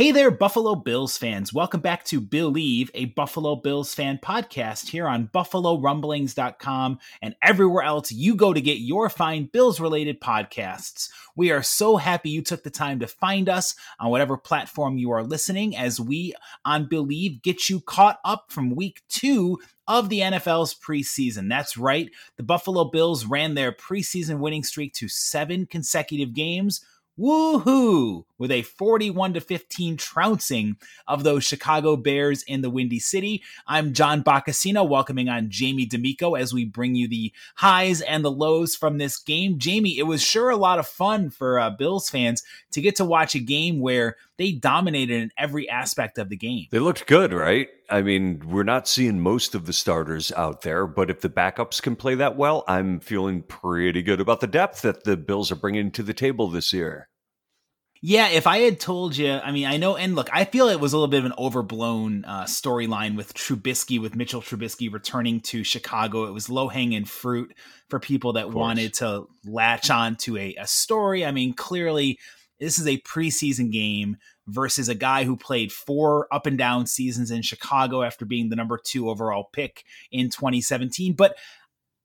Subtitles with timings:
[0.00, 1.52] Hey there, Buffalo Bills fans.
[1.52, 8.10] Welcome back to Billieve, a Buffalo Bills fan podcast here on BuffaloRumblings.com and everywhere else
[8.10, 11.10] you go to get your fine Bills related podcasts.
[11.36, 15.10] We are so happy you took the time to find us on whatever platform you
[15.10, 16.32] are listening as we
[16.64, 21.50] on Billieve get you caught up from week two of the NFL's preseason.
[21.50, 26.80] That's right, the Buffalo Bills ran their preseason winning streak to seven consecutive games
[27.18, 33.42] woohoo with a 41 to 15 trouncing of those Chicago Bears in the Windy City.
[33.66, 38.30] I'm John Boccacino, welcoming on Jamie D'Amico as we bring you the highs and the
[38.30, 39.58] lows from this game.
[39.58, 43.04] Jamie, it was sure a lot of fun for uh, Bills fans to get to
[43.04, 46.66] watch a game where they dominated in every aspect of the game.
[46.70, 47.68] They looked good, right?
[47.90, 51.82] I mean, we're not seeing most of the starters out there, but if the backups
[51.82, 55.56] can play that well, I'm feeling pretty good about the depth that the Bills are
[55.56, 57.08] bringing to the table this year.
[58.02, 60.80] Yeah, if I had told you, I mean, I know, and look, I feel it
[60.80, 65.40] was a little bit of an overblown uh, storyline with Trubisky, with Mitchell Trubisky returning
[65.42, 66.24] to Chicago.
[66.24, 67.52] It was low hanging fruit
[67.90, 71.26] for people that wanted to latch on to a, a story.
[71.26, 72.18] I mean, clearly,
[72.60, 74.16] this is a preseason game
[74.46, 78.56] versus a guy who played four up and down seasons in Chicago after being the
[78.56, 81.14] number two overall pick in 2017.
[81.14, 81.36] But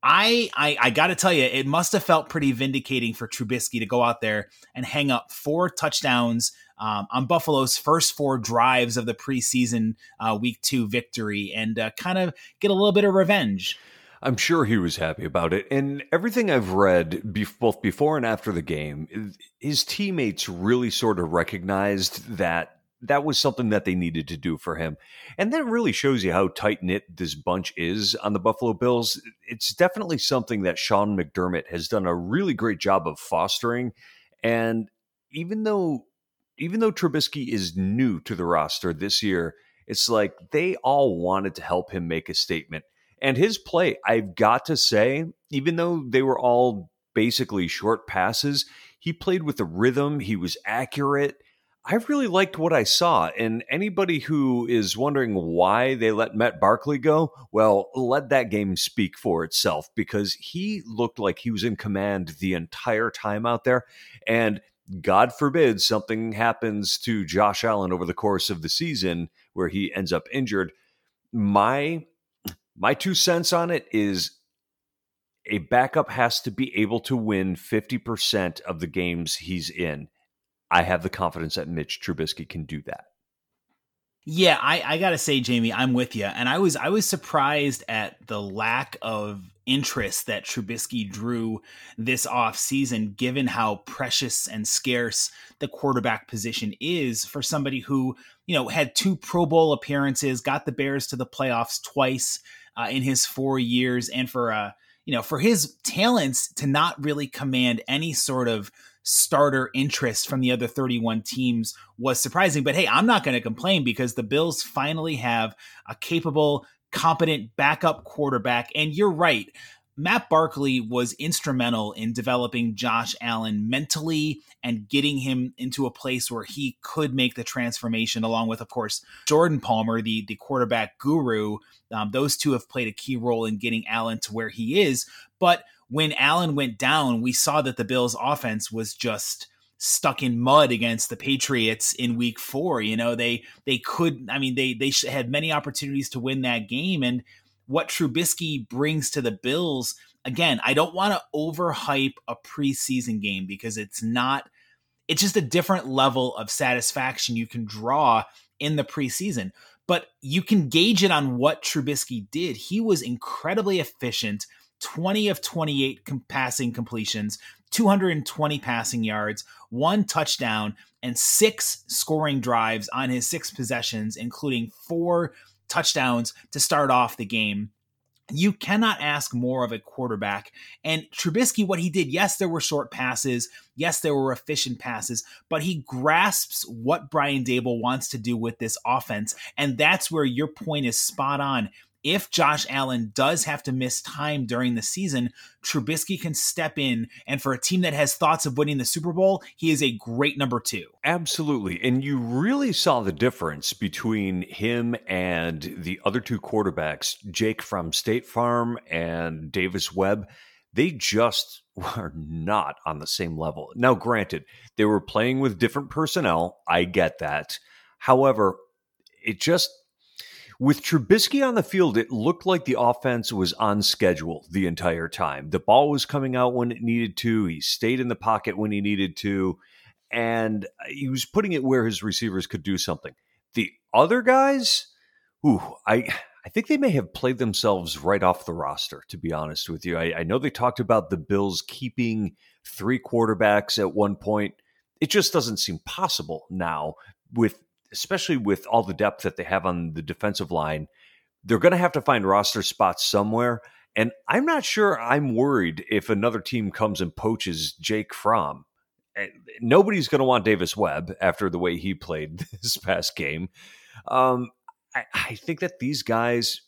[0.02, 3.80] I, I, I got to tell you, it must have felt pretty vindicating for Trubisky
[3.80, 8.96] to go out there and hang up four touchdowns um, on Buffalo's first four drives
[8.96, 13.04] of the preseason uh, Week Two victory, and uh, kind of get a little bit
[13.04, 13.78] of revenge.
[14.22, 15.66] I'm sure he was happy about it.
[15.70, 17.22] And everything I've read,
[17.60, 23.38] both before and after the game, his teammates really sort of recognized that that was
[23.38, 24.96] something that they needed to do for him.
[25.36, 29.20] And that really shows you how tight knit this bunch is on the Buffalo Bills.
[29.46, 33.92] It's definitely something that Sean McDermott has done a really great job of fostering.
[34.42, 34.88] And
[35.30, 36.06] even though
[36.58, 39.54] even though Trubisky is new to the roster this year,
[39.86, 42.84] it's like they all wanted to help him make a statement.
[43.20, 48.66] And his play, I've got to say, even though they were all basically short passes,
[48.98, 51.40] he played with the rhythm, he was accurate
[51.88, 53.28] I really liked what I saw.
[53.38, 58.76] And anybody who is wondering why they let Matt Barkley go, well, let that game
[58.76, 63.62] speak for itself because he looked like he was in command the entire time out
[63.62, 63.84] there.
[64.26, 64.60] And
[65.00, 69.94] God forbid something happens to Josh Allen over the course of the season where he
[69.94, 70.72] ends up injured.
[71.32, 72.04] My
[72.76, 74.32] my two cents on it is
[75.48, 80.08] a backup has to be able to win 50% of the games he's in
[80.70, 83.04] I have the confidence that Mitch Trubisky can do that.
[84.28, 87.84] Yeah, I, I gotta say, Jamie, I'm with you, and I was I was surprised
[87.86, 91.60] at the lack of interest that Trubisky drew
[91.96, 95.30] this off season, given how precious and scarce
[95.60, 100.66] the quarterback position is for somebody who you know had two Pro Bowl appearances, got
[100.66, 102.40] the Bears to the playoffs twice
[102.76, 104.70] uh, in his four years, and for uh
[105.04, 108.70] you know for his talents to not really command any sort of
[109.06, 112.64] starter interest from the other 31 teams was surprising.
[112.64, 115.54] But hey, I'm not going to complain because the Bills finally have
[115.88, 118.70] a capable, competent backup quarterback.
[118.74, 119.46] And you're right.
[119.96, 126.30] Matt Barkley was instrumental in developing Josh Allen mentally and getting him into a place
[126.30, 130.98] where he could make the transformation, along with, of course, Jordan Palmer, the, the quarterback
[130.98, 131.58] guru.
[131.90, 135.06] Um, those two have played a key role in getting Allen to where he is.
[135.38, 139.46] But when Allen went down, we saw that the Bills' offense was just
[139.78, 144.38] stuck in mud against the Patriots in week 4 you know they they could I
[144.38, 147.22] mean they they had many opportunities to win that game and
[147.66, 153.46] what Trubisky brings to the Bills again I don't want to overhype a preseason game
[153.46, 154.48] because it's not
[155.08, 158.24] it's just a different level of satisfaction you can draw
[158.58, 159.52] in the preseason.
[159.86, 162.56] But you can gauge it on what Trubisky did.
[162.56, 164.46] He was incredibly efficient
[164.80, 167.38] 20 of 28 passing completions,
[167.70, 175.32] 220 passing yards, one touchdown, and six scoring drives on his six possessions, including four
[175.68, 177.70] touchdowns to start off the game.
[178.32, 180.50] You cannot ask more of a quarterback.
[180.82, 183.48] And Trubisky, what he did, yes, there were short passes.
[183.76, 188.58] Yes, there were efficient passes, but he grasps what Brian Daboll wants to do with
[188.58, 189.36] this offense.
[189.56, 191.70] And that's where your point is spot on
[192.06, 195.30] if Josh Allen does have to miss time during the season,
[195.64, 197.08] Trubisky can step in.
[197.26, 199.98] And for a team that has thoughts of winning the Super Bowl, he is a
[199.98, 200.84] great number two.
[201.04, 201.82] Absolutely.
[201.82, 207.92] And you really saw the difference between him and the other two quarterbacks, Jake from
[207.92, 210.28] State Farm and Davis Webb.
[210.72, 213.72] They just were not on the same level.
[213.74, 214.44] Now, granted,
[214.76, 216.58] they were playing with different personnel.
[216.68, 217.58] I get that.
[217.98, 218.54] However,
[219.24, 219.70] it just
[220.58, 225.08] with Trubisky on the field, it looked like the offense was on schedule the entire
[225.08, 225.50] time.
[225.50, 227.46] The ball was coming out when it needed to.
[227.46, 229.58] He stayed in the pocket when he needed to.
[230.10, 233.12] And he was putting it where his receivers could do something.
[233.54, 234.86] The other guys,
[235.44, 236.08] ooh, I
[236.46, 239.84] I think they may have played themselves right off the roster, to be honest with
[239.84, 239.98] you.
[239.98, 244.54] I, I know they talked about the Bills keeping three quarterbacks at one point.
[245.00, 246.94] It just doesn't seem possible now
[247.32, 247.58] with
[247.92, 250.88] especially with all the depth that they have on the defensive line,
[251.44, 253.60] they're going to have to find roster spots somewhere.
[253.94, 258.64] And I'm not sure I'm worried if another team comes and poaches Jake Fromm.
[259.16, 259.28] Eh,
[259.60, 263.48] nobody's going to want Davis Webb after the way he played this past game.
[264.08, 264.50] Um,
[264.94, 266.62] I, I think that these guys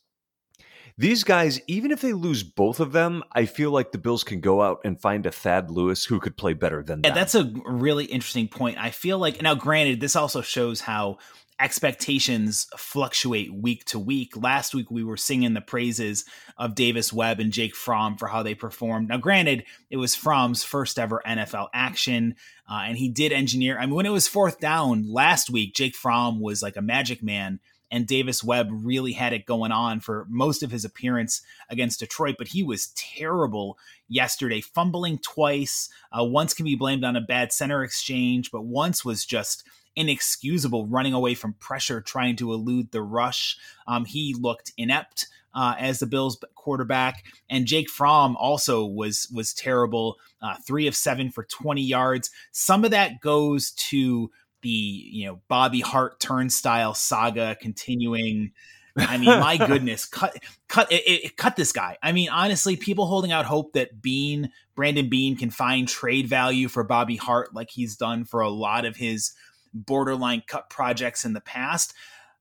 [0.99, 4.41] these guys, even if they lose both of them, I feel like the Bills can
[4.41, 7.15] go out and find a Thad Lewis who could play better than that.
[7.15, 8.79] That's a really interesting point.
[8.79, 11.19] I feel like now, granted, this also shows how
[11.61, 14.37] expectations fluctuate week to week.
[14.37, 16.25] Last week we were singing the praises
[16.56, 19.09] of Davis Webb and Jake Fromm for how they performed.
[19.09, 22.35] Now, granted, it was Fromm's first ever NFL action,
[22.69, 23.79] uh, and he did engineer.
[23.79, 27.23] I mean, when it was fourth down last week, Jake Fromm was like a magic
[27.23, 32.00] man and Davis Webb really had it going on for most of his appearance against
[32.00, 35.88] Detroit, but he was terrible yesterday, fumbling twice.
[36.12, 39.64] Uh, once can be blamed on a bad center exchange, but once was just
[39.96, 43.56] inexcusable, running away from pressure, trying to elude the rush.
[43.87, 45.26] Um, he looked inept.
[45.55, 50.17] Uh, as the Bills quarterback, and Jake Fromm also was was terrible.
[50.43, 52.31] Uh, three of seven for twenty yards.
[52.52, 54.31] Some of that goes to
[54.62, 58.52] the you know Bobby Hart turnstile saga continuing.
[58.96, 60.37] I mean, my goodness, cut
[60.69, 61.96] cut it, it, cut this guy.
[62.02, 66.69] I mean, honestly, people holding out hope that Beane, Brandon Beane can find trade value
[66.69, 69.32] for Bobby Hart like he's done for a lot of his
[69.72, 71.94] borderline cut projects in the past.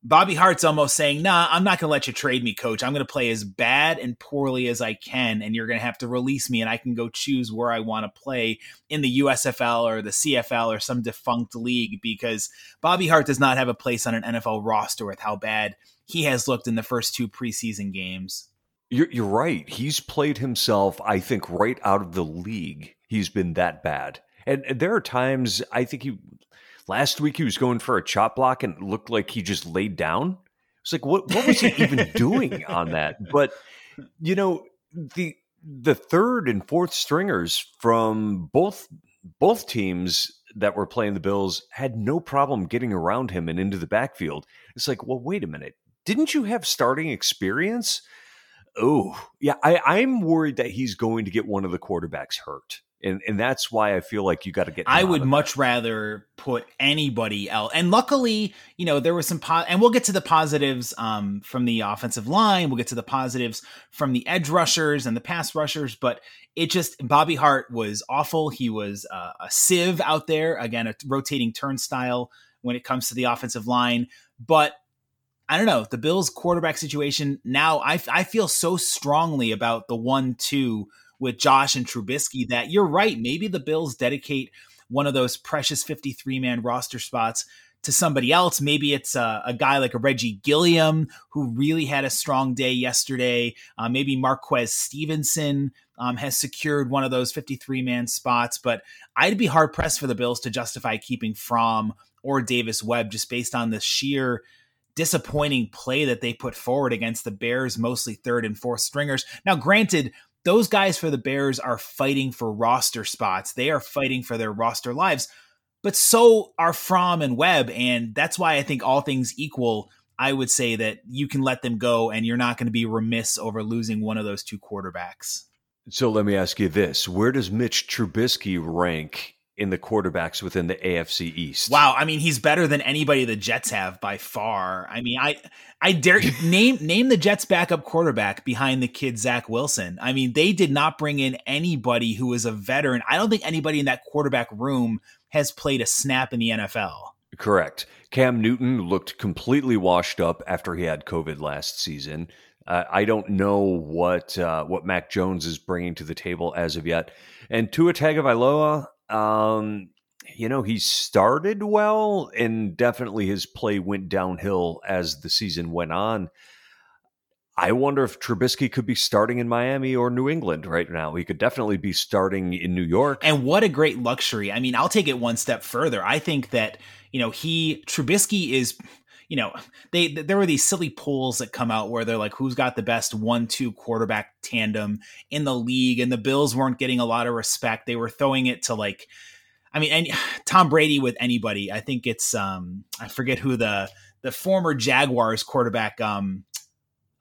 [0.03, 2.83] Bobby Hart's almost saying, "Nah, I'm not going to let you trade me, coach.
[2.83, 5.85] I'm going to play as bad and poorly as I can, and you're going to
[5.85, 9.01] have to release me, and I can go choose where I want to play in
[9.01, 12.49] the USFL or the CFL or some defunct league because
[12.81, 15.75] Bobby Hart does not have a place on an NFL roster with how bad
[16.05, 18.49] he has looked in the first two preseason games."
[18.89, 19.67] You're, you're right.
[19.67, 22.95] He's played himself, I think, right out of the league.
[23.07, 24.21] He's been that bad.
[24.45, 26.17] And, and there are times I think he
[26.87, 29.65] Last week he was going for a chop block and it looked like he just
[29.65, 30.37] laid down.
[30.81, 33.17] It's like what what was he even doing on that?
[33.31, 33.51] But
[34.21, 38.87] you know, the the third and fourth stringers from both
[39.39, 43.77] both teams that were playing the Bills had no problem getting around him and into
[43.77, 44.45] the backfield.
[44.75, 45.75] It's like, well, wait a minute.
[46.05, 48.01] Didn't you have starting experience?
[48.77, 49.55] Oh, yeah.
[49.63, 53.39] I, I'm worried that he's going to get one of the quarterbacks hurt and and
[53.39, 54.85] that's why I feel like you got to get.
[54.87, 55.59] I would much that.
[55.59, 57.71] rather put anybody else.
[57.75, 61.41] And luckily, you know, there was some po- and we'll get to the positives um,
[61.43, 62.69] from the offensive line.
[62.69, 63.61] We'll get to the positives
[63.91, 65.95] from the edge rushers and the pass rushers.
[65.95, 66.21] But
[66.55, 68.49] it just Bobby Hart was awful.
[68.49, 73.15] He was uh, a sieve out there again, a rotating turnstile when it comes to
[73.15, 74.07] the offensive line.
[74.39, 74.73] But
[75.47, 77.79] I don't know the Bills quarterback situation now.
[77.79, 80.87] I I feel so strongly about the one two
[81.19, 83.19] with Josh and Trubisky that you're right.
[83.19, 84.51] Maybe the Bills dedicate
[84.89, 87.45] one of those precious 53 man roster spots
[87.83, 88.59] to somebody else.
[88.59, 92.71] Maybe it's a, a, guy like a Reggie Gilliam who really had a strong day
[92.71, 93.55] yesterday.
[93.77, 98.81] Uh, maybe Marquez Stevenson um, has secured one of those 53 man spots, but
[99.15, 101.93] I'd be hard pressed for the Bills to justify keeping Fromm
[102.23, 104.43] or Davis Webb just based on the sheer
[104.95, 109.25] disappointing play that they put forward against the Bears, mostly third and fourth stringers.
[109.45, 110.11] Now, granted,
[110.47, 113.51] those guys for the Bears are fighting for roster spots.
[113.51, 115.27] They are fighting for their roster lives,
[115.83, 117.69] but so are Fromm and Webb.
[117.69, 121.63] And that's why I think all things equal, I would say that you can let
[121.63, 124.57] them go and you're not going to be remiss over losing one of those two
[124.57, 125.43] quarterbacks.
[125.89, 130.67] So let me ask you this Where does Mitch Trubisky rank in the quarterbacks within
[130.67, 131.69] the AFC East.
[131.69, 134.87] Wow, I mean he's better than anybody the Jets have by far.
[134.89, 135.37] I mean, I
[135.81, 139.97] I dare name name the Jets backup quarterback behind the kid Zach Wilson.
[140.01, 143.01] I mean, they did not bring in anybody who was a veteran.
[143.09, 146.93] I don't think anybody in that quarterback room has played a snap in the NFL.
[147.37, 147.85] Correct.
[148.09, 152.29] Cam Newton looked completely washed up after he had COVID last season.
[152.65, 156.75] Uh, I don't know what uh, what Mac Jones is bringing to the table as
[156.75, 157.11] of yet.
[157.49, 159.89] And Tua Tagovailoa, um,
[160.35, 165.91] you know, he started well, and definitely his play went downhill as the season went
[165.91, 166.29] on.
[167.59, 171.15] I wonder if Trubisky could be starting in Miami or New England right now.
[171.15, 173.21] He could definitely be starting in New York.
[173.23, 174.51] And what a great luxury.
[174.51, 176.05] I mean, I'll take it one step further.
[176.05, 176.77] I think that,
[177.11, 178.77] you know, he, Trubisky is
[179.27, 179.51] you know,
[179.91, 182.83] they there were these silly polls that come out where they're like, who's got the
[182.83, 187.33] best one-two quarterback tandem in the league, and the Bills weren't getting a lot of
[187.33, 187.85] respect.
[187.85, 189.07] They were throwing it to like,
[189.73, 190.07] I mean, and
[190.45, 191.71] Tom Brady with anybody.
[191.71, 193.89] I think it's um, I forget who the
[194.21, 195.99] the former Jaguars quarterback.
[195.99, 196.45] Um,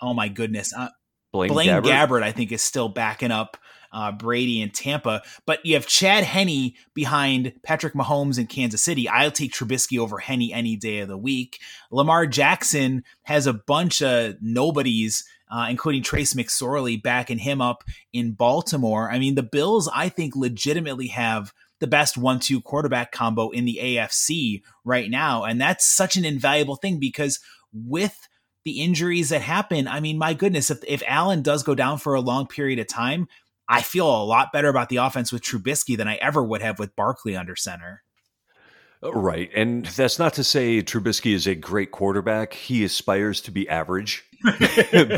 [0.00, 0.90] oh my goodness, uh,
[1.32, 1.84] Blaine, Blaine Gabbert.
[1.84, 3.56] Gabbert, I think is still backing up
[3.97, 5.23] uh, Brady in Tampa.
[5.47, 9.09] But you have Chad Henne behind Patrick Mahomes in Kansas City.
[9.09, 11.59] I'll take Trubisky over Henne any day of the week.
[11.91, 15.25] Lamar Jackson has a bunch of nobodies.
[15.49, 19.09] Uh, including Trace McSorley backing him up in Baltimore.
[19.09, 23.65] I mean, the Bills, I think, legitimately have the best one two quarterback combo in
[23.65, 25.45] the AFC right now.
[25.45, 27.38] And that's such an invaluable thing because
[27.73, 28.29] with
[28.65, 32.15] the injuries that happen, I mean, my goodness, if, if Allen does go down for
[32.15, 33.29] a long period of time,
[33.68, 36.78] I feel a lot better about the offense with Trubisky than I ever would have
[36.78, 38.02] with Barkley under center.
[39.02, 39.50] Uh, right.
[39.54, 42.54] And that's not to say Trubisky is a great quarterback.
[42.54, 44.25] He aspires to be average.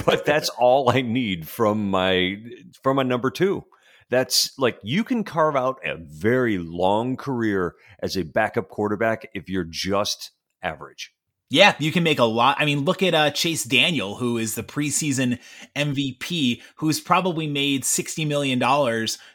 [0.04, 2.38] but that's all I need from my
[2.82, 3.64] from my number 2.
[4.10, 9.48] That's like you can carve out a very long career as a backup quarterback if
[9.50, 10.30] you're just
[10.62, 11.12] average.
[11.50, 12.58] Yeah, you can make a lot.
[12.60, 15.38] I mean, look at uh, Chase Daniel, who is the preseason
[15.74, 18.58] MVP, who's probably made $60 million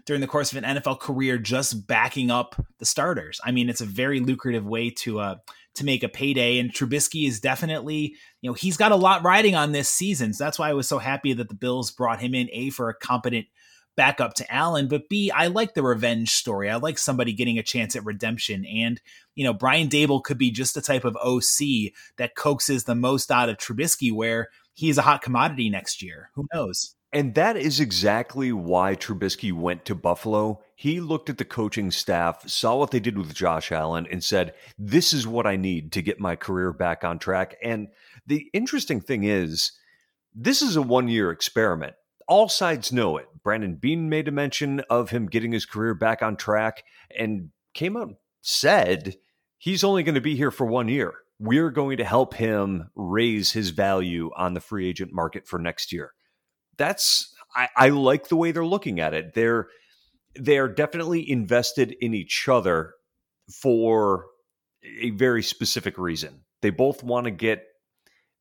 [0.06, 3.42] during the course of an NFL career just backing up the starters.
[3.44, 5.36] I mean, it's a very lucrative way to uh,
[5.74, 6.60] to make a payday.
[6.60, 10.34] And Trubisky is definitely, you know, he's got a lot riding on this season.
[10.34, 12.90] So that's why I was so happy that the Bills brought him in, A, for
[12.90, 13.48] a competent–
[13.96, 14.88] back up to Allen.
[14.88, 16.70] But B, I like the revenge story.
[16.70, 18.66] I like somebody getting a chance at redemption.
[18.66, 19.02] And,
[19.36, 23.32] you know, Brian Daboll could be just the type of OC that coaxes the most
[23.32, 26.32] out of Trubisky, where he's a hot commodity next year.
[26.36, 26.96] Who knows?
[27.14, 30.64] And that is exactly why Trubisky went to Buffalo.
[30.76, 34.56] He looked at the coaching staff, saw what they did with Josh Allen, and said,
[34.80, 37.56] This is what I need to get my career back on track.
[37.62, 37.90] And
[38.26, 39.74] the interesting thing is,
[40.34, 41.94] this is a one year experiment
[42.28, 43.28] all sides know it.
[43.44, 46.84] Brandon Beane made a mention of him getting his career back on track
[47.18, 49.16] and came out said
[49.58, 51.14] he's only going to be here for one year.
[51.40, 55.92] We're going to help him raise his value on the free agent market for next
[55.92, 56.12] year.
[56.78, 59.34] That's I, I like the way they're looking at it.
[59.34, 59.68] They're
[60.36, 62.94] they're definitely invested in each other
[63.62, 64.26] for
[65.00, 66.42] a very specific reason.
[66.62, 67.64] They both want to get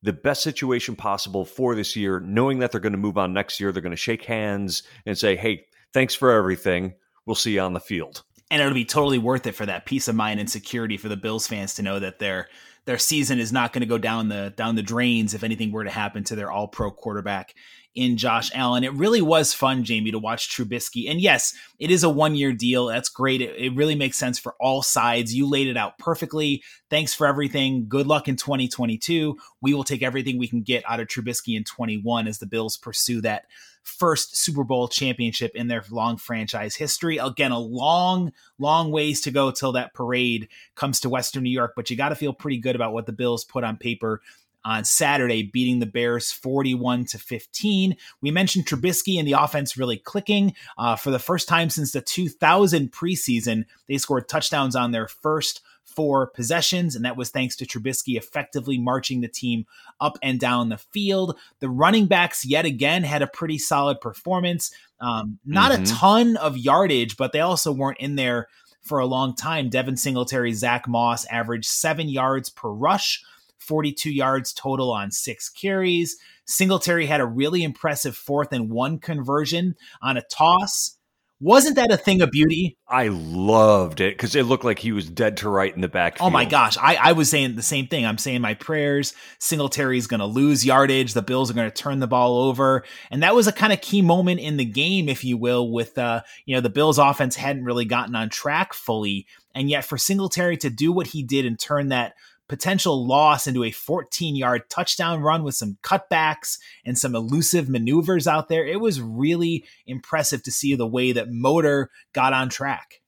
[0.02, 3.60] the best situation possible for this year, knowing that they're going to move on next
[3.60, 3.72] year.
[3.72, 6.94] They're going to shake hands and say, hey, thanks for everything.
[7.24, 8.22] We'll see you on the field.
[8.50, 11.16] And it'll be totally worth it for that peace of mind and security for the
[11.16, 12.48] Bills fans to know that their
[12.84, 15.84] their season is not going to go down the down the drains if anything were
[15.84, 17.54] to happen to their all pro quarterback
[17.94, 18.84] in Josh Allen.
[18.84, 21.10] It really was fun, Jamie, to watch Trubisky.
[21.10, 22.86] And yes, it is a one year deal.
[22.86, 23.40] That's great.
[23.40, 25.34] It, it, really makes sense for all sides.
[25.34, 26.62] You laid it out perfectly.
[26.90, 27.86] Thanks for everything.
[27.88, 29.36] Good luck in 2022.
[29.60, 32.76] We will take everything we can get out of Trubisky in 21 as the Bills
[32.76, 33.44] pursue that
[33.82, 37.18] first Super Bowl championship in their long franchise history.
[37.18, 41.72] Again, a long, long ways to go till that parade comes to Western New York,
[41.74, 44.20] but you got to feel pretty good about what the Bills put on paper
[44.64, 47.96] on Saturday, beating the Bears 41 to 15.
[48.20, 50.54] We mentioned Trubisky and the offense really clicking.
[50.78, 55.62] Uh, for the first time since the 2000 preseason, they scored touchdowns on their first
[55.84, 59.66] four possessions, and that was thanks to Trubisky effectively marching the team
[60.00, 61.38] up and down the field.
[61.60, 64.72] The running backs, yet again, had a pretty solid performance.
[65.00, 65.82] Um, not mm-hmm.
[65.82, 68.48] a ton of yardage, but they also weren't in there
[68.80, 69.68] for a long time.
[69.68, 73.22] Devin Singletary, Zack Moss averaged seven yards per rush,
[73.62, 76.16] 42 yards total on six carries.
[76.44, 80.98] Singletary had a really impressive fourth and one conversion on a toss.
[81.42, 82.78] Wasn't that a thing of beauty?
[82.86, 86.18] I loved it because it looked like he was dead to right in the back.
[86.20, 86.78] Oh my gosh.
[86.78, 88.06] I, I was saying the same thing.
[88.06, 89.12] I'm saying my prayers.
[89.40, 91.14] Singletary's going to lose yardage.
[91.14, 92.84] The Bills are going to turn the ball over.
[93.10, 95.98] And that was a kind of key moment in the game, if you will, with,
[95.98, 99.26] uh, you know, the Bills offense hadn't really gotten on track fully.
[99.52, 102.14] And yet for Singletary to do what he did and turn that
[102.48, 108.26] potential loss into a 14 yard touchdown run with some cutbacks and some elusive maneuvers
[108.26, 108.66] out there.
[108.66, 113.00] It was really impressive to see the way that Motor got on track.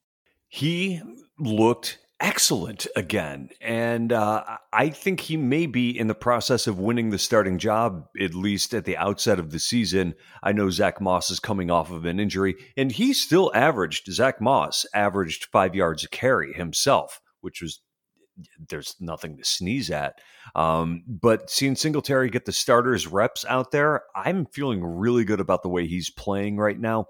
[0.48, 1.00] He
[1.38, 3.50] looked excellent again.
[3.60, 8.06] And uh, I think he may be in the process of winning the starting job,
[8.18, 10.14] at least at the outset of the season.
[10.42, 14.40] I know Zack Moss is coming off of an injury, and he still averaged, Zack
[14.40, 17.80] Moss averaged five yards a carry himself, which was
[18.68, 20.20] there's nothing to sneeze at.
[20.54, 25.62] Um, but seeing Singletary get the starters reps out there, I'm feeling really good about
[25.62, 27.06] the way he's playing right now.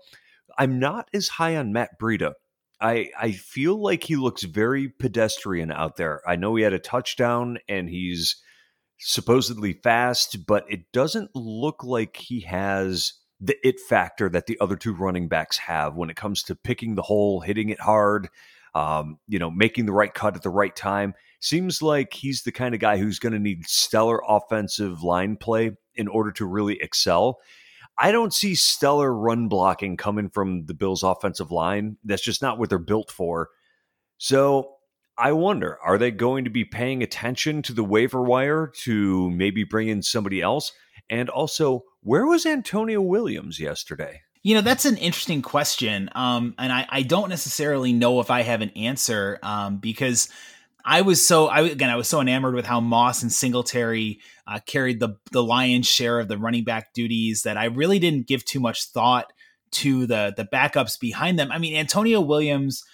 [0.58, 2.32] I'm not as high on Matt Breida.
[2.80, 6.20] I, I feel like he looks very pedestrian out there.
[6.26, 8.36] I know he had a touchdown and he's
[8.98, 14.76] supposedly fast, but it doesn't look like he has the it factor that the other
[14.76, 18.28] two running backs have when it comes to picking the hole, hitting it hard,
[18.74, 21.14] um, you know, making the right cut at the right time.
[21.40, 25.72] Seems like he's the kind of guy who's going to need stellar offensive line play
[25.94, 27.38] in order to really excel.
[27.96, 31.96] I don't see stellar run blocking coming from the Bills' offensive line.
[32.04, 33.50] That's just not what they're built for.
[34.18, 34.76] So
[35.16, 39.62] I wonder, are they going to be paying attention to the waiver wire to maybe
[39.62, 40.72] bring in somebody else?
[41.08, 44.22] And also, where was Antonio Williams yesterday?
[44.44, 46.10] You know, that's an interesting question.
[46.14, 50.28] Um, and I, I don't necessarily know if I have an answer um, because
[50.84, 54.60] I was so I again I was so enamored with how Moss and Singletary uh,
[54.66, 58.44] carried the the lion's share of the running back duties that I really didn't give
[58.44, 59.32] too much thought
[59.72, 61.50] to the the backups behind them.
[61.50, 62.84] I mean, Antonio Williams,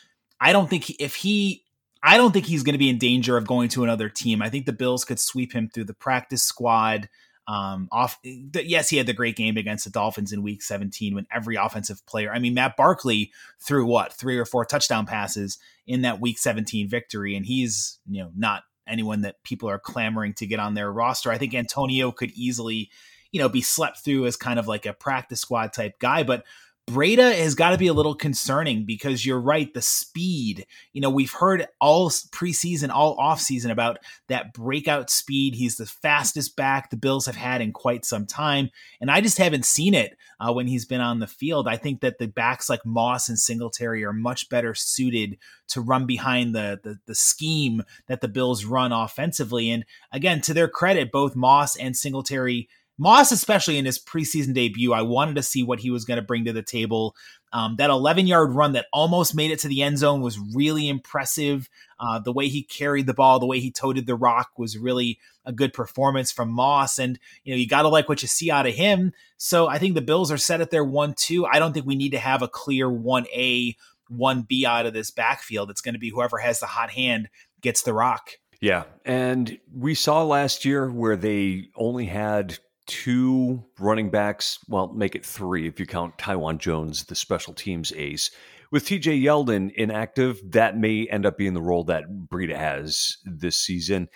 [0.40, 1.64] I don't think he, if he
[2.00, 4.40] I don't think he's going to be in danger of going to another team.
[4.40, 7.08] I think the Bills could sweep him through the practice squad.
[7.50, 11.26] Um, off, yes, he had the great game against the Dolphins in Week 17 when
[11.32, 12.30] every offensive player.
[12.32, 16.88] I mean, Matt Barkley threw what three or four touchdown passes in that Week 17
[16.88, 20.92] victory, and he's you know not anyone that people are clamoring to get on their
[20.92, 21.32] roster.
[21.32, 22.88] I think Antonio could easily,
[23.32, 26.44] you know, be slept through as kind of like a practice squad type guy, but
[26.90, 29.72] Breida has got to be a little concerning because you're right.
[29.72, 33.98] The speed, you know, we've heard all preseason, all offseason about
[34.28, 35.54] that breakout speed.
[35.54, 38.70] He's the fastest back the Bills have had in quite some time.
[39.00, 41.68] And I just haven't seen it uh, when he's been on the field.
[41.68, 46.06] I think that the backs like Moss and Singletary are much better suited to run
[46.06, 49.70] behind the, the, the scheme that the Bills run offensively.
[49.70, 52.68] And again, to their credit, both Moss and Singletary
[53.00, 56.22] Moss, especially in his preseason debut, I wanted to see what he was going to
[56.22, 57.16] bring to the table.
[57.50, 60.86] Um, that 11 yard run that almost made it to the end zone was really
[60.86, 61.70] impressive.
[61.98, 65.18] Uh, the way he carried the ball, the way he toted the rock was really
[65.46, 66.98] a good performance from Moss.
[66.98, 69.14] And, you know, you got to like what you see out of him.
[69.38, 71.46] So I think the Bills are set at their 1 2.
[71.46, 73.76] I don't think we need to have a clear 1A,
[74.12, 75.70] 1B out of this backfield.
[75.70, 77.30] It's going to be whoever has the hot hand
[77.62, 78.32] gets the rock.
[78.60, 78.84] Yeah.
[79.06, 82.58] And we saw last year where they only had
[82.90, 84.58] two running backs.
[84.68, 88.32] Well, make it three if you count Taiwan Jones, the special teams ace.
[88.72, 93.56] With TJ Yeldon inactive, that may end up being the role that Breida has this
[93.56, 94.08] season.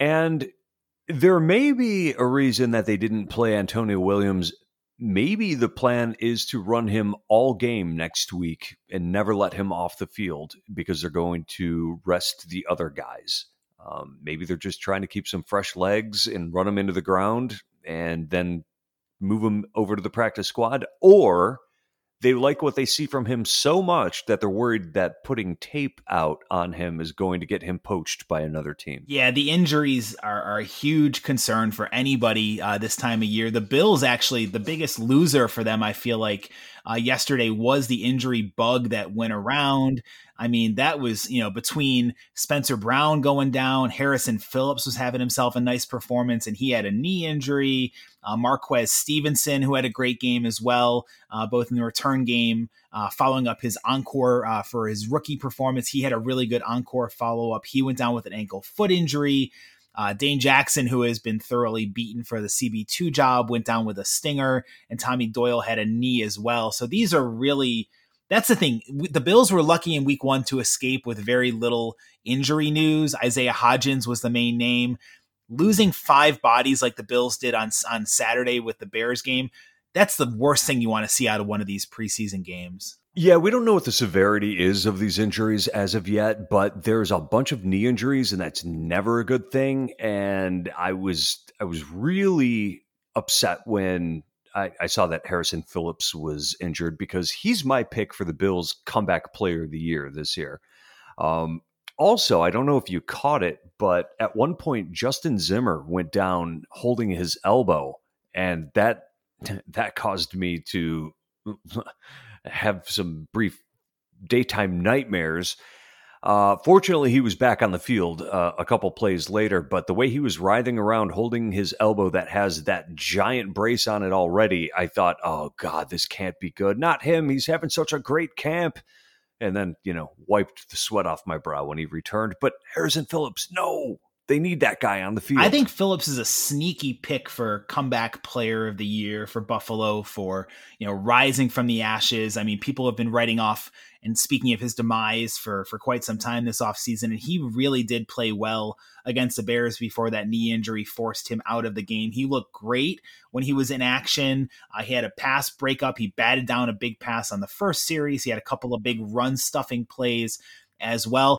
[0.00, 0.48] And
[1.06, 4.52] there may be a reason that they didn't play Antonio Williams.
[4.98, 9.72] Maybe the plan is to run him all game next week and never let him
[9.72, 13.46] off the field because they're going to rest the other guys.
[13.84, 17.00] Um, maybe they're just trying to keep some fresh legs and run them into the
[17.00, 18.64] ground and then
[19.20, 21.58] move them over to the practice squad, or
[22.22, 26.00] they like what they see from him so much that they're worried that putting tape
[26.08, 29.04] out on him is going to get him poached by another team.
[29.06, 33.50] Yeah, the injuries are, are a huge concern for anybody uh, this time of year.
[33.50, 36.50] The Bills, actually, the biggest loser for them, I feel like,
[36.88, 40.02] uh, yesterday was the injury bug that went around.
[40.36, 45.20] I mean, that was, you know, between Spencer Brown going down, Harrison Phillips was having
[45.20, 47.92] himself a nice performance, and he had a knee injury.
[48.24, 52.24] Uh, Marquez Stevenson, who had a great game as well, uh, both in the return
[52.24, 55.88] game, uh, following up his encore uh, for his rookie performance.
[55.88, 57.66] He had a really good encore follow up.
[57.66, 59.52] He went down with an ankle foot injury.
[59.94, 63.98] Uh, Dane Jackson, who has been thoroughly beaten for the CB2 job, went down with
[63.98, 66.72] a stinger, and Tommy Doyle had a knee as well.
[66.72, 67.88] So these are really
[68.32, 68.80] that's the thing.
[68.88, 73.14] The Bills were lucky in week one to escape with very little injury news.
[73.14, 74.96] Isaiah Hodgins was the main name.
[75.52, 79.50] Losing five bodies like the Bills did on, on Saturday with the Bears game,
[79.94, 82.96] that's the worst thing you want to see out of one of these preseason games.
[83.14, 86.84] Yeah, we don't know what the severity is of these injuries as of yet, but
[86.84, 89.92] there's a bunch of knee injuries and that's never a good thing.
[89.98, 92.84] And I was I was really
[93.14, 94.22] upset when
[94.54, 98.80] I, I, saw that Harrison Phillips was injured because he's my pick for the Bills
[98.86, 100.60] comeback player of the year this year.
[101.18, 101.60] Um,
[101.98, 106.12] also, I don't know if you caught it, but at one point Justin Zimmer went
[106.12, 108.00] down holding his elbow,
[108.34, 109.04] and that
[109.68, 111.12] that caused me to
[112.44, 113.62] have some brief
[114.26, 115.56] daytime nightmares
[116.22, 119.94] uh, fortunately, he was back on the field uh, a couple plays later, but the
[119.94, 124.12] way he was writhing around holding his elbow that has that giant brace on it
[124.12, 126.78] already, I thought, oh, God, this can't be good.
[126.78, 127.28] Not him.
[127.28, 128.78] He's having such a great camp.
[129.42, 132.34] And then, you know, wiped the sweat off my brow when he returned.
[132.40, 133.96] But Harrison Phillips, no,
[134.28, 135.40] they need that guy on the field.
[135.40, 140.02] I think Phillips is a sneaky pick for comeback player of the year for Buffalo
[140.02, 142.36] for, you know, rising from the ashes.
[142.36, 143.70] I mean, people have been writing off
[144.02, 147.82] and speaking of his demise for for quite some time this offseason and he really
[147.82, 151.82] did play well against the bears before that knee injury forced him out of the
[151.82, 152.12] game.
[152.12, 153.00] He looked great
[153.32, 154.48] when he was in action.
[154.76, 155.98] Uh, he had a pass breakup.
[155.98, 158.22] He batted down a big pass on the first series.
[158.22, 160.38] He had a couple of big run stuffing plays
[160.80, 161.38] as well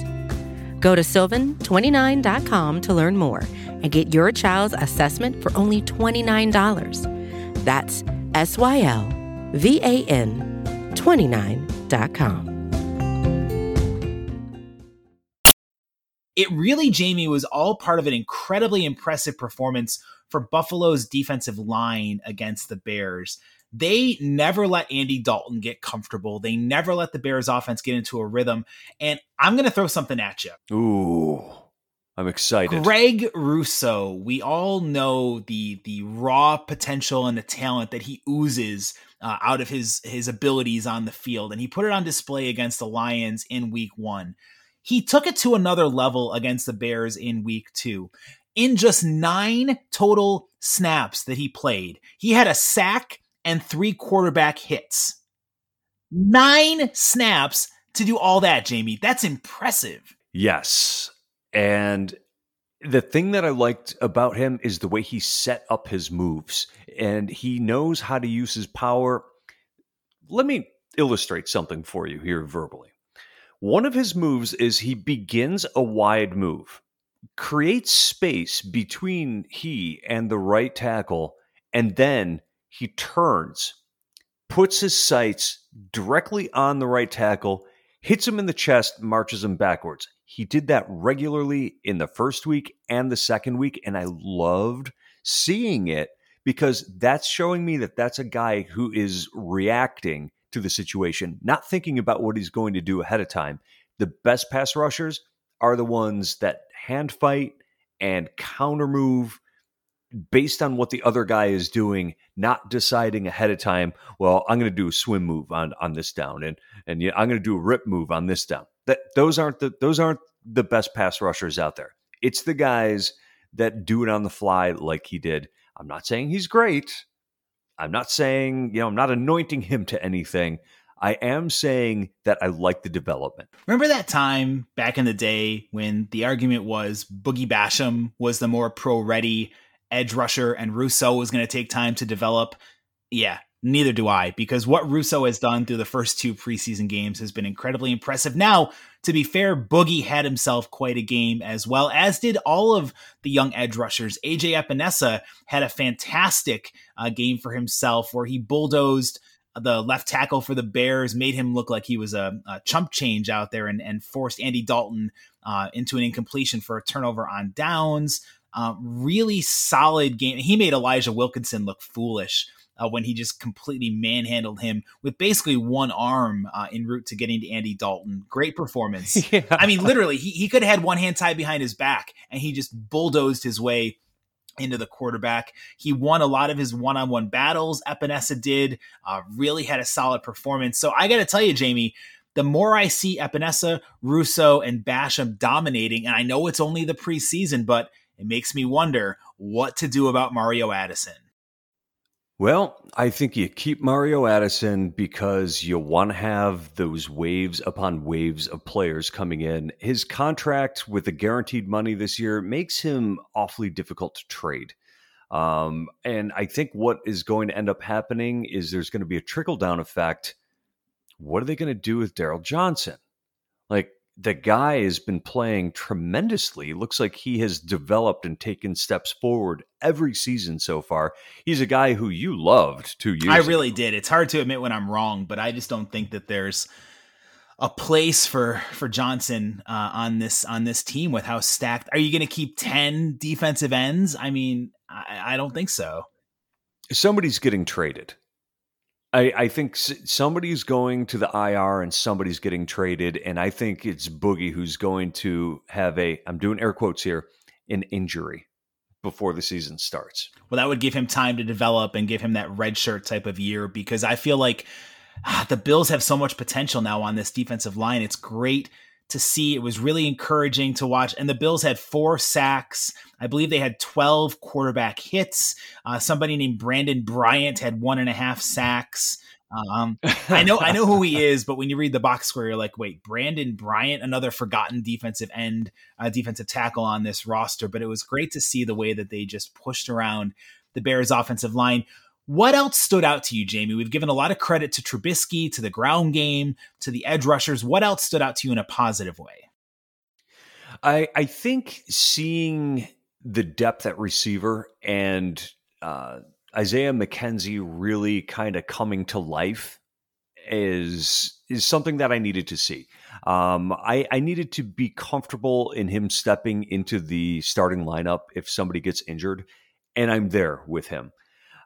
[0.81, 7.63] Go to sylvan29.com to learn more and get your child's assessment for only $29.
[7.63, 9.07] That's S Y L
[9.53, 12.51] V A N 29.com.
[16.35, 22.21] It really, Jamie, was all part of an incredibly impressive performance for Buffalo's defensive line
[22.25, 23.37] against the Bears.
[23.73, 26.39] They never let Andy Dalton get comfortable.
[26.39, 28.65] They never let the Bears offense get into a rhythm.
[28.99, 30.51] And I'm going to throw something at you.
[30.71, 31.43] Ooh.
[32.17, 32.83] I'm excited.
[32.83, 38.93] Greg Rousseau, we all know the the raw potential and the talent that he oozes
[39.21, 42.49] uh, out of his his abilities on the field, and he put it on display
[42.49, 44.35] against the Lions in Week One.
[44.81, 48.11] He took it to another level against the Bears in Week Two.
[48.55, 54.59] In just nine total snaps that he played, he had a sack and three quarterback
[54.59, 55.21] hits.
[56.11, 58.99] Nine snaps to do all that, Jamie.
[59.01, 60.15] That's impressive.
[60.33, 61.11] Yes.
[61.53, 62.13] And
[62.81, 66.67] the thing that I liked about him is the way he set up his moves
[66.97, 69.23] and he knows how to use his power.
[70.29, 72.89] Let me illustrate something for you here verbally.
[73.59, 76.81] One of his moves is he begins a wide move,
[77.37, 81.35] creates space between he and the right tackle,
[81.71, 83.73] and then he turns,
[84.47, 87.65] puts his sights directly on the right tackle,
[87.99, 90.07] hits him in the chest, marches him backwards.
[90.23, 94.93] He did that regularly in the first week and the second week, and I loved
[95.21, 96.11] seeing it
[96.45, 101.69] because that's showing me that that's a guy who is reacting to the situation, not
[101.69, 103.59] thinking about what he's going to do ahead of time.
[103.99, 105.19] The best pass rushers
[105.59, 107.55] are the ones that hand fight
[107.99, 109.40] and counter move
[110.31, 114.59] based on what the other guy is doing, not deciding ahead of time, well, I'm
[114.59, 117.39] going to do a swim move on on this down and and yeah, I'm going
[117.39, 118.65] to do a rip move on this down.
[118.87, 121.91] That those aren't the those aren't the best pass rushers out there.
[122.21, 123.13] It's the guys
[123.53, 125.49] that do it on the fly like he did.
[125.77, 127.05] I'm not saying he's great.
[127.77, 130.59] I'm not saying, you know, I'm not anointing him to anything.
[131.01, 133.49] I am saying that I like the development.
[133.65, 138.47] Remember that time back in the day when the argument was Boogie Basham was the
[138.47, 139.51] more pro ready
[139.91, 142.55] edge rusher and Rousseau was going to take time to develop?
[143.09, 147.19] Yeah, neither do I, because what Rousseau has done through the first two preseason games
[147.19, 148.35] has been incredibly impressive.
[148.35, 148.71] Now,
[149.03, 152.93] to be fair, Boogie had himself quite a game as well, as did all of
[153.23, 154.17] the young edge rushers.
[154.25, 159.19] AJ Epenesa had a fantastic uh, game for himself where he bulldozed
[159.59, 162.91] the left tackle for the Bears, made him look like he was a, a chump
[162.91, 165.11] change out there and, and forced Andy Dalton
[165.43, 168.21] uh, into an incompletion for a turnover on downs.
[168.53, 170.37] Uh, really solid game.
[170.37, 175.55] He made Elijah Wilkinson look foolish uh, when he just completely manhandled him with basically
[175.55, 178.25] one arm uh, en route to getting to Andy Dalton.
[178.29, 179.17] Great performance.
[179.31, 179.43] Yeah.
[179.51, 182.41] I mean, literally, he, he could have had one hand tied behind his back and
[182.41, 183.97] he just bulldozed his way
[184.59, 185.53] into the quarterback.
[185.77, 187.81] He won a lot of his one on one battles.
[187.87, 190.77] Epenesa did, uh, really had a solid performance.
[190.77, 191.93] So I got to tell you, Jamie,
[192.33, 196.93] the more I see Epenesa, Rousseau, and Basham dominating, and I know it's only the
[196.93, 197.89] preseason, but
[198.21, 201.15] it makes me wonder what to do about Mario Addison.
[202.37, 208.05] Well, I think you keep Mario Addison because you want to have those waves upon
[208.05, 209.71] waves of players coming in.
[209.79, 214.73] His contract with the guaranteed money this year makes him awfully difficult to trade.
[215.31, 219.07] Um, and I think what is going to end up happening is there's going to
[219.07, 220.35] be a trickle down effect.
[221.17, 222.97] What are they going to do with Darryl Johnson?
[224.21, 226.73] The guy has been playing tremendously.
[226.73, 231.13] Looks like he has developed and taken steps forward every season so far.
[231.43, 233.29] He's a guy who you loved two years.
[233.29, 233.77] I really ago.
[233.77, 233.93] did.
[233.95, 236.67] It's hard to admit when I'm wrong, but I just don't think that there's
[237.57, 241.89] a place for for Johnson uh, on this on this team with how stacked.
[241.91, 244.15] Are you going to keep ten defensive ends?
[244.19, 246.03] I mean, I, I don't think so.
[246.91, 248.15] Somebody's getting traded.
[249.13, 253.85] I, I think somebody's going to the IR and somebody's getting traded, and I think
[253.85, 257.25] it's Boogie who's going to have a I'm doing air quotes here
[257.69, 258.47] an injury
[259.01, 260.29] before the season starts.
[260.49, 263.25] Well, that would give him time to develop and give him that red shirt type
[263.25, 264.65] of year because I feel like
[265.25, 268.01] ah, the Bills have so much potential now on this defensive line.
[268.01, 268.69] It's great
[269.09, 269.55] to see.
[269.55, 271.15] It was really encouraging to watch.
[271.17, 272.93] And the Bills had four sacks.
[273.21, 275.55] I believe they had 12 quarterback hits.
[275.85, 279.19] Uh, somebody named Brandon Bryant had one and a half sacks.
[279.51, 282.45] Um, I know, I know who he is, but when you read the box score,
[282.45, 287.67] you're like, wait, Brandon Bryant, another forgotten defensive end, uh, defensive tackle on this roster.
[287.67, 290.33] But it was great to see the way that they just pushed around
[290.73, 291.85] the Bears' offensive line.
[292.25, 293.75] What else stood out to you, Jamie?
[293.75, 297.25] We've given a lot of credit to Trubisky, to the ground game, to the edge
[297.25, 297.63] rushers.
[297.63, 299.49] What else stood out to you in a positive way?
[300.81, 302.87] I I think seeing
[303.23, 306.19] the depth at receiver and uh,
[306.55, 309.79] Isaiah McKenzie really kind of coming to life
[310.49, 312.87] is is something that I needed to see.
[313.27, 318.49] Um, I, I needed to be comfortable in him stepping into the starting lineup if
[318.49, 319.45] somebody gets injured,
[319.95, 321.11] and I'm there with him.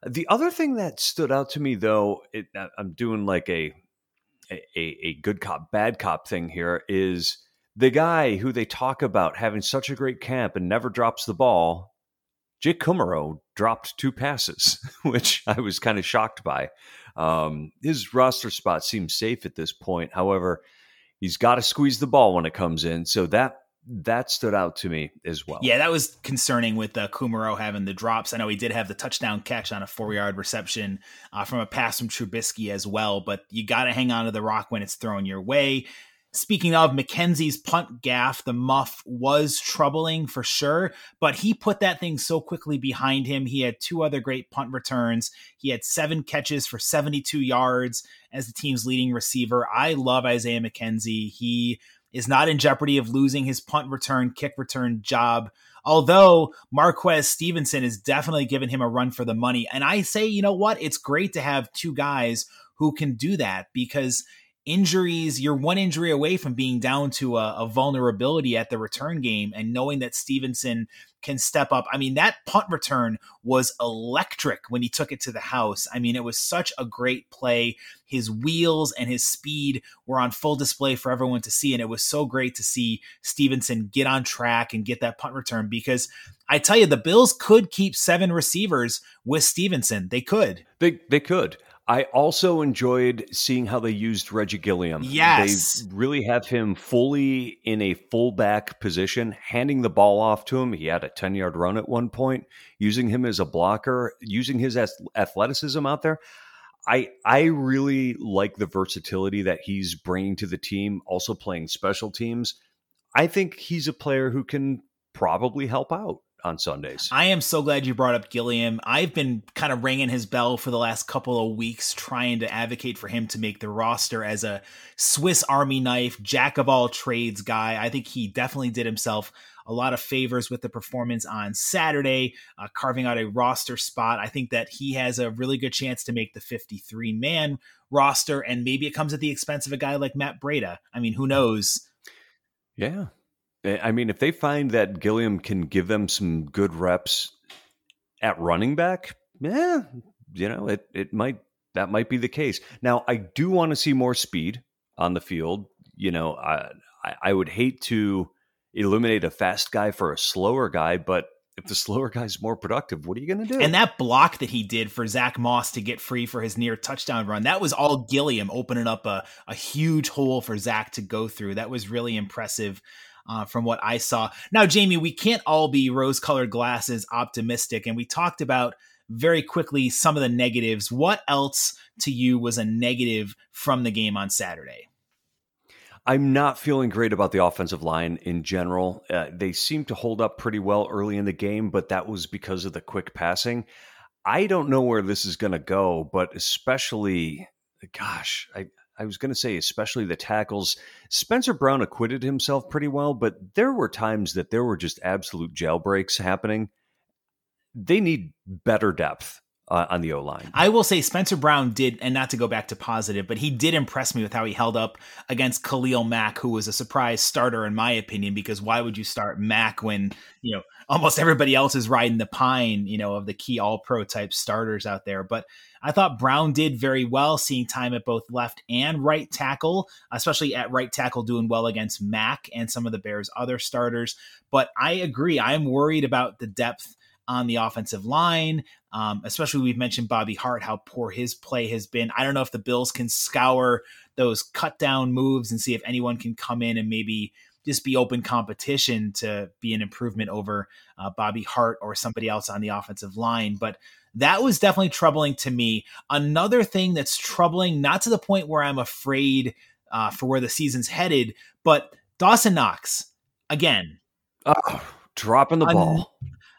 [0.05, 3.73] The other thing that stood out to me, though, it, I'm doing like a,
[4.51, 7.37] a a good cop bad cop thing here, is
[7.75, 11.33] the guy who they talk about having such a great camp and never drops the
[11.33, 11.93] ball.
[12.61, 16.69] Jake Kumerow dropped two passes, which I was kind of shocked by.
[17.15, 20.11] Um, his roster spot seems safe at this point.
[20.13, 20.61] However,
[21.19, 23.05] he's got to squeeze the ball when it comes in.
[23.05, 23.57] So that
[23.88, 25.59] that stood out to me as well.
[25.61, 28.33] Yeah, that was concerning with uh, Kumerow having the drops.
[28.33, 30.99] I know he did have the touchdown catch on a four yard reception
[31.31, 34.31] uh, from a pass from Trubisky as well, but you got to hang on to
[34.31, 35.85] the rock when it's thrown your way.
[36.36, 42.00] Speaking of McKenzie's punt gaff, the muff was troubling for sure, but he put that
[42.00, 43.45] thing so quickly behind him.
[43.45, 45.32] He had two other great punt returns.
[45.56, 49.65] He had seven catches for 72 yards as the team's leading receiver.
[49.74, 51.32] I love Isaiah McKenzie.
[51.32, 51.80] He
[52.12, 55.50] is not in jeopardy of losing his punt return, kick return job.
[55.86, 59.67] Although Marquez Stevenson is definitely giving him a run for the money.
[59.71, 60.82] And I say, you know what?
[60.82, 62.45] It's great to have two guys
[62.76, 64.26] who can do that because
[64.65, 69.21] injuries, you're one injury away from being down to a, a vulnerability at the return
[69.21, 69.54] game.
[69.56, 70.88] And knowing that Stevenson
[71.25, 71.86] can step up.
[71.91, 75.88] I mean, that punt return was electric when he took it to the house.
[75.91, 77.78] I mean, it was such a great play.
[78.06, 81.73] His wheels and his speed were on full display for everyone to see.
[81.73, 85.34] And it was so great to see Stevenson get on track and get that punt
[85.34, 86.08] return because
[86.47, 90.10] I tell you, the Bills could keep seven receivers with Stevenson.
[90.10, 90.63] They could.
[90.78, 91.58] They they could.
[91.88, 95.04] I also enjoyed seeing how they used Reggie Gilliam.
[95.04, 95.82] Yes.
[95.82, 100.74] They really have him fully in a fullback position, handing the ball off to him.
[100.74, 102.45] He had a 10 yard run at one point,
[102.80, 104.78] using him as a blocker, using his
[105.15, 106.19] athleticism out there.
[106.88, 112.12] I I really like the versatility that he's bringing to the team, also playing special
[112.12, 112.56] teams.
[113.15, 114.82] I think he's a player who can
[115.13, 117.10] probably help out on Sundays.
[117.12, 118.79] I am so glad you brought up Gilliam.
[118.84, 122.53] I've been kind of ringing his bell for the last couple of weeks, trying to
[122.53, 124.62] advocate for him to make the roster as a
[124.95, 127.84] Swiss Army knife, jack of all trades guy.
[127.84, 129.34] I think he definitely did himself
[129.65, 134.19] a lot of favors with the performance on Saturday, uh, carving out a roster spot.
[134.19, 137.58] I think that he has a really good chance to make the 53 man
[137.89, 140.77] roster, and maybe it comes at the expense of a guy like Matt Breida.
[140.93, 141.89] I mean, who knows?
[142.75, 143.08] Yeah,
[143.65, 147.32] I mean, if they find that Gilliam can give them some good reps
[148.21, 149.84] at running back, yeah,
[150.34, 151.39] you know, it it might
[151.73, 152.60] that might be the case.
[152.82, 154.63] Now, I do want to see more speed
[154.97, 155.65] on the field.
[155.95, 156.69] You know, I
[157.21, 158.30] I would hate to
[158.73, 163.06] eliminate a fast guy for a slower guy, but if the slower guy's more productive,
[163.06, 163.60] what are you going to do?
[163.60, 166.75] And that block that he did for Zack Moss to get free for his near
[166.75, 171.01] touchdown run, that was all Gilliam opening up a, a huge hole for Zack to
[171.01, 171.56] go through.
[171.56, 172.82] That was really impressive
[173.27, 174.29] uh, from what I saw.
[174.51, 177.88] Now, Jamie, we can't all be rose colored glasses optimistic.
[177.88, 178.75] And we talked about
[179.09, 180.91] very quickly some of the negatives.
[180.91, 184.88] What else to you was a negative from the game on Saturday?
[186.07, 189.03] I'm not feeling great about the offensive line in general.
[189.09, 192.27] Uh, they seem to hold up pretty well early in the game, but that was
[192.27, 193.65] because of the quick passing.
[194.23, 197.47] I don't know where this is going to go, but especially,
[197.97, 200.77] gosh, I, I was going to say, especially the tackles.
[201.10, 205.53] Spencer Brown acquitted himself pretty well, but there were times that there were just absolute
[205.53, 206.69] jailbreaks happening.
[207.73, 210.49] They need better depth uh, on the O line.
[210.54, 213.49] I will say Spencer Brown did, and not to go back to positive, but he
[213.49, 214.97] did impress me with how he held up
[215.28, 218.34] against Khalil Mack, who was a surprise starter in my opinion.
[218.34, 222.28] Because why would you start Mack when you know almost everybody else is riding the
[222.28, 225.23] pine, you know, of the key All Pro type starters out there?
[225.23, 225.45] But
[225.82, 230.54] I thought Brown did very well, seeing time at both left and right tackle, especially
[230.54, 234.15] at right tackle, doing well against Mack and some of the Bears' other starters.
[234.51, 236.95] But I agree, I'm worried about the depth
[237.27, 238.63] on the offensive line.
[238.91, 242.11] Um, especially we've mentioned Bobby Hart, how poor his play has been.
[242.17, 243.81] I don't know if the Bills can scour
[244.15, 247.33] those cut down moves and see if anyone can come in and maybe
[247.65, 252.47] just be open competition to be an improvement over uh, Bobby Hart or somebody else
[252.49, 253.55] on the offensive line.
[253.55, 253.77] But
[254.13, 255.85] that was definitely troubling to me.
[256.09, 259.55] Another thing that's troubling, not to the point where I'm afraid
[259.91, 261.33] uh, for where the season's headed,
[261.63, 263.07] but Dawson Knox
[263.49, 263.99] again.
[264.45, 264.81] Oh,
[265.15, 266.17] dropping the ball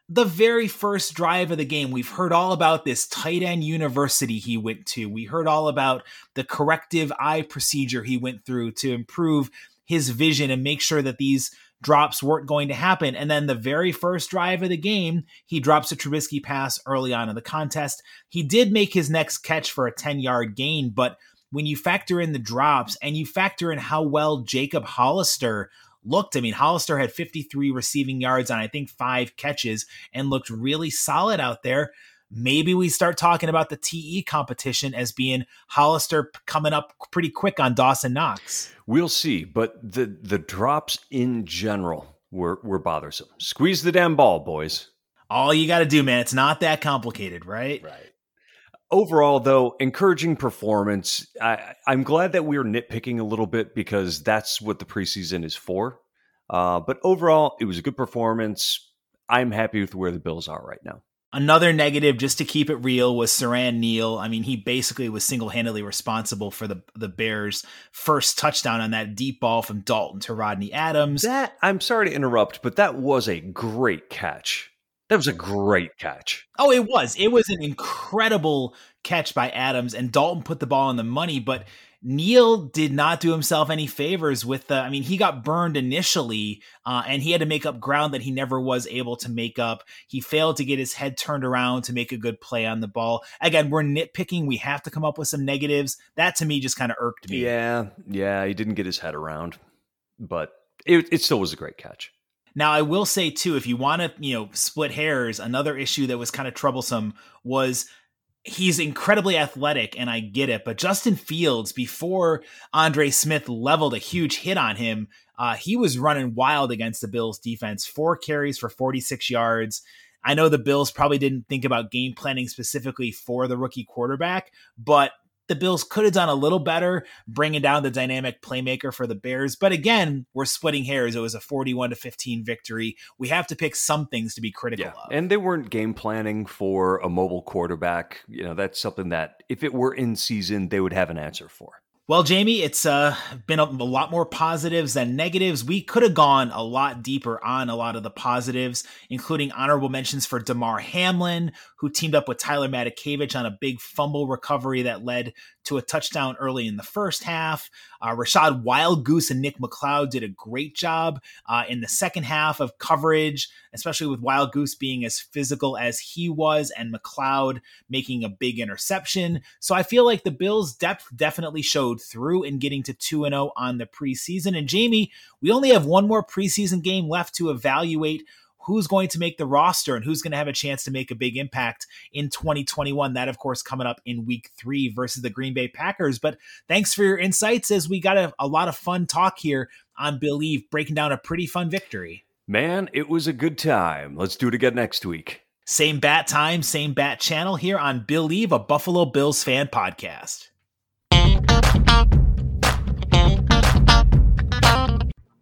[0.09, 4.39] the very first drive of the game, we've heard all about this tight end university
[4.39, 5.09] he went to.
[5.09, 9.51] We heard all about the corrective eye procedure he went through to improve
[9.85, 11.51] his vision and make sure that these
[11.83, 13.15] drops weren't going to happen.
[13.15, 17.13] And then the very first drive of the game, he drops a Trubisky pass early
[17.13, 18.03] on in the contest.
[18.29, 21.19] He did make his next catch for a 10 yard gain, but
[21.51, 25.71] when you factor in the drops and you factor in how well Jacob Hollister
[26.07, 26.37] looked.
[26.37, 30.91] I mean, Hollister had 53 receiving yards on I think five catches and looked really
[30.91, 31.93] solid out there.
[32.31, 37.61] Maybe we start talking about the TE competition as being Hollister coming up pretty quick
[37.61, 38.73] on Dawson Knox.
[38.87, 43.29] We'll see, but the the drops in general were were bothersome.
[43.39, 44.91] Squeeze the damn ball, boys.
[45.31, 46.21] All you got to do, man.
[46.21, 47.83] It's not that complicated, right?
[47.83, 48.13] Right.
[48.91, 51.27] Overall, though, encouraging performance.
[51.41, 55.45] I, am glad that we are nitpicking a little bit because that's what the preseason
[55.45, 55.99] is for.
[56.49, 58.93] Uh, but overall, it was a good performance.
[59.29, 61.03] I'm happy with where the Bills are right now.
[61.33, 64.17] Another negative, just to keep it real, was Siran Neal.
[64.17, 68.93] I mean, he basically was single handedly responsible for the the Bears' first touchdown on
[68.93, 71.23] that deep ball from Dalton to Rodney Adams.
[71.23, 74.71] That I'm sorry to interrupt, but that was a great catch.
[75.09, 76.49] That was a great catch.
[76.59, 77.15] Oh, it was.
[77.17, 81.39] It was an incredible catch by Adams, and Dalton put the ball on the money.
[81.39, 81.67] But
[82.03, 84.75] Neal did not do himself any favors with the.
[84.75, 88.23] I mean, he got burned initially, uh, and he had to make up ground that
[88.23, 89.85] he never was able to make up.
[90.09, 92.89] He failed to get his head turned around to make a good play on the
[92.89, 93.25] ball.
[93.41, 94.47] Again, we're nitpicking.
[94.47, 95.99] We have to come up with some negatives.
[96.17, 97.39] That to me just kind of irked me.
[97.39, 99.57] Yeah, yeah, he didn't get his head around,
[100.19, 100.53] but
[100.85, 102.13] it, it still was a great catch.
[102.57, 106.07] Now, I will say too, if you want to, you know, split hairs, another issue
[106.07, 107.87] that was kind of troublesome was
[108.45, 112.43] he's incredibly athletic and I get it, but Justin Fields, before
[112.73, 117.09] Andre Smith leveled a huge hit on him, uh, he was running wild against the
[117.09, 117.85] Bills defense.
[117.85, 119.83] Four carries for 46 yards.
[120.25, 124.51] I know the Bills probably didn't think about game planning specifically for the rookie quarterback,
[124.79, 125.13] but
[125.49, 129.15] the Bills could have done a little better bringing down the dynamic playmaker for the
[129.15, 129.57] Bears.
[129.57, 131.15] But again, we're splitting hairs.
[131.15, 132.97] It was a 41 to 15 victory.
[133.19, 134.93] We have to pick some things to be critical yeah.
[134.93, 135.09] of.
[135.11, 138.21] And they weren't game planning for a mobile quarterback.
[138.29, 141.49] You know, that's something that if it were in season, they would have an answer
[141.49, 141.73] for.
[142.09, 143.17] Well, Jamie, it's uh,
[143.49, 145.65] been a, a, lot more positives than negatives.
[145.65, 149.89] We could have gone a lot deeper on a lot of the positives, including honorable
[149.89, 154.83] mentions for Damar Hamlin, who teamed up with Tyler Matakevich on a big fumble recovery
[154.83, 155.33] that led
[155.65, 157.69] to a touchdown early in the first half.
[158.01, 158.15] Uh,
[158.63, 162.79] Wild Goose and Nick McCloud did a great job uh, in the second half of
[162.79, 168.29] coverage, especially with Wild Goose being as physical as he was and McCloud making a
[168.29, 169.41] big interception.
[169.61, 173.53] So I feel like the Bills' depth definitely showed through in getting to 2 0
[173.57, 174.57] on the preseason.
[174.57, 178.25] And Jamie, we only have one more preseason game left to evaluate
[178.67, 181.11] who's going to make the roster and who's going to have a chance to make
[181.11, 183.15] a big impact in 2021.
[183.15, 186.19] That, of course, coming up in week three versus the Green Bay Packers.
[186.19, 186.37] But
[186.67, 190.19] thanks for your insights as we got a, a lot of fun talk here on
[190.19, 192.25] Billieve, breaking down a pretty fun victory.
[192.49, 194.17] Man, it was a good time.
[194.17, 195.43] Let's do it again next week.
[195.65, 200.51] Same bat time, same bat channel here on Billieve, a Buffalo Bills fan podcast.
[201.45, 202.26] Thank you.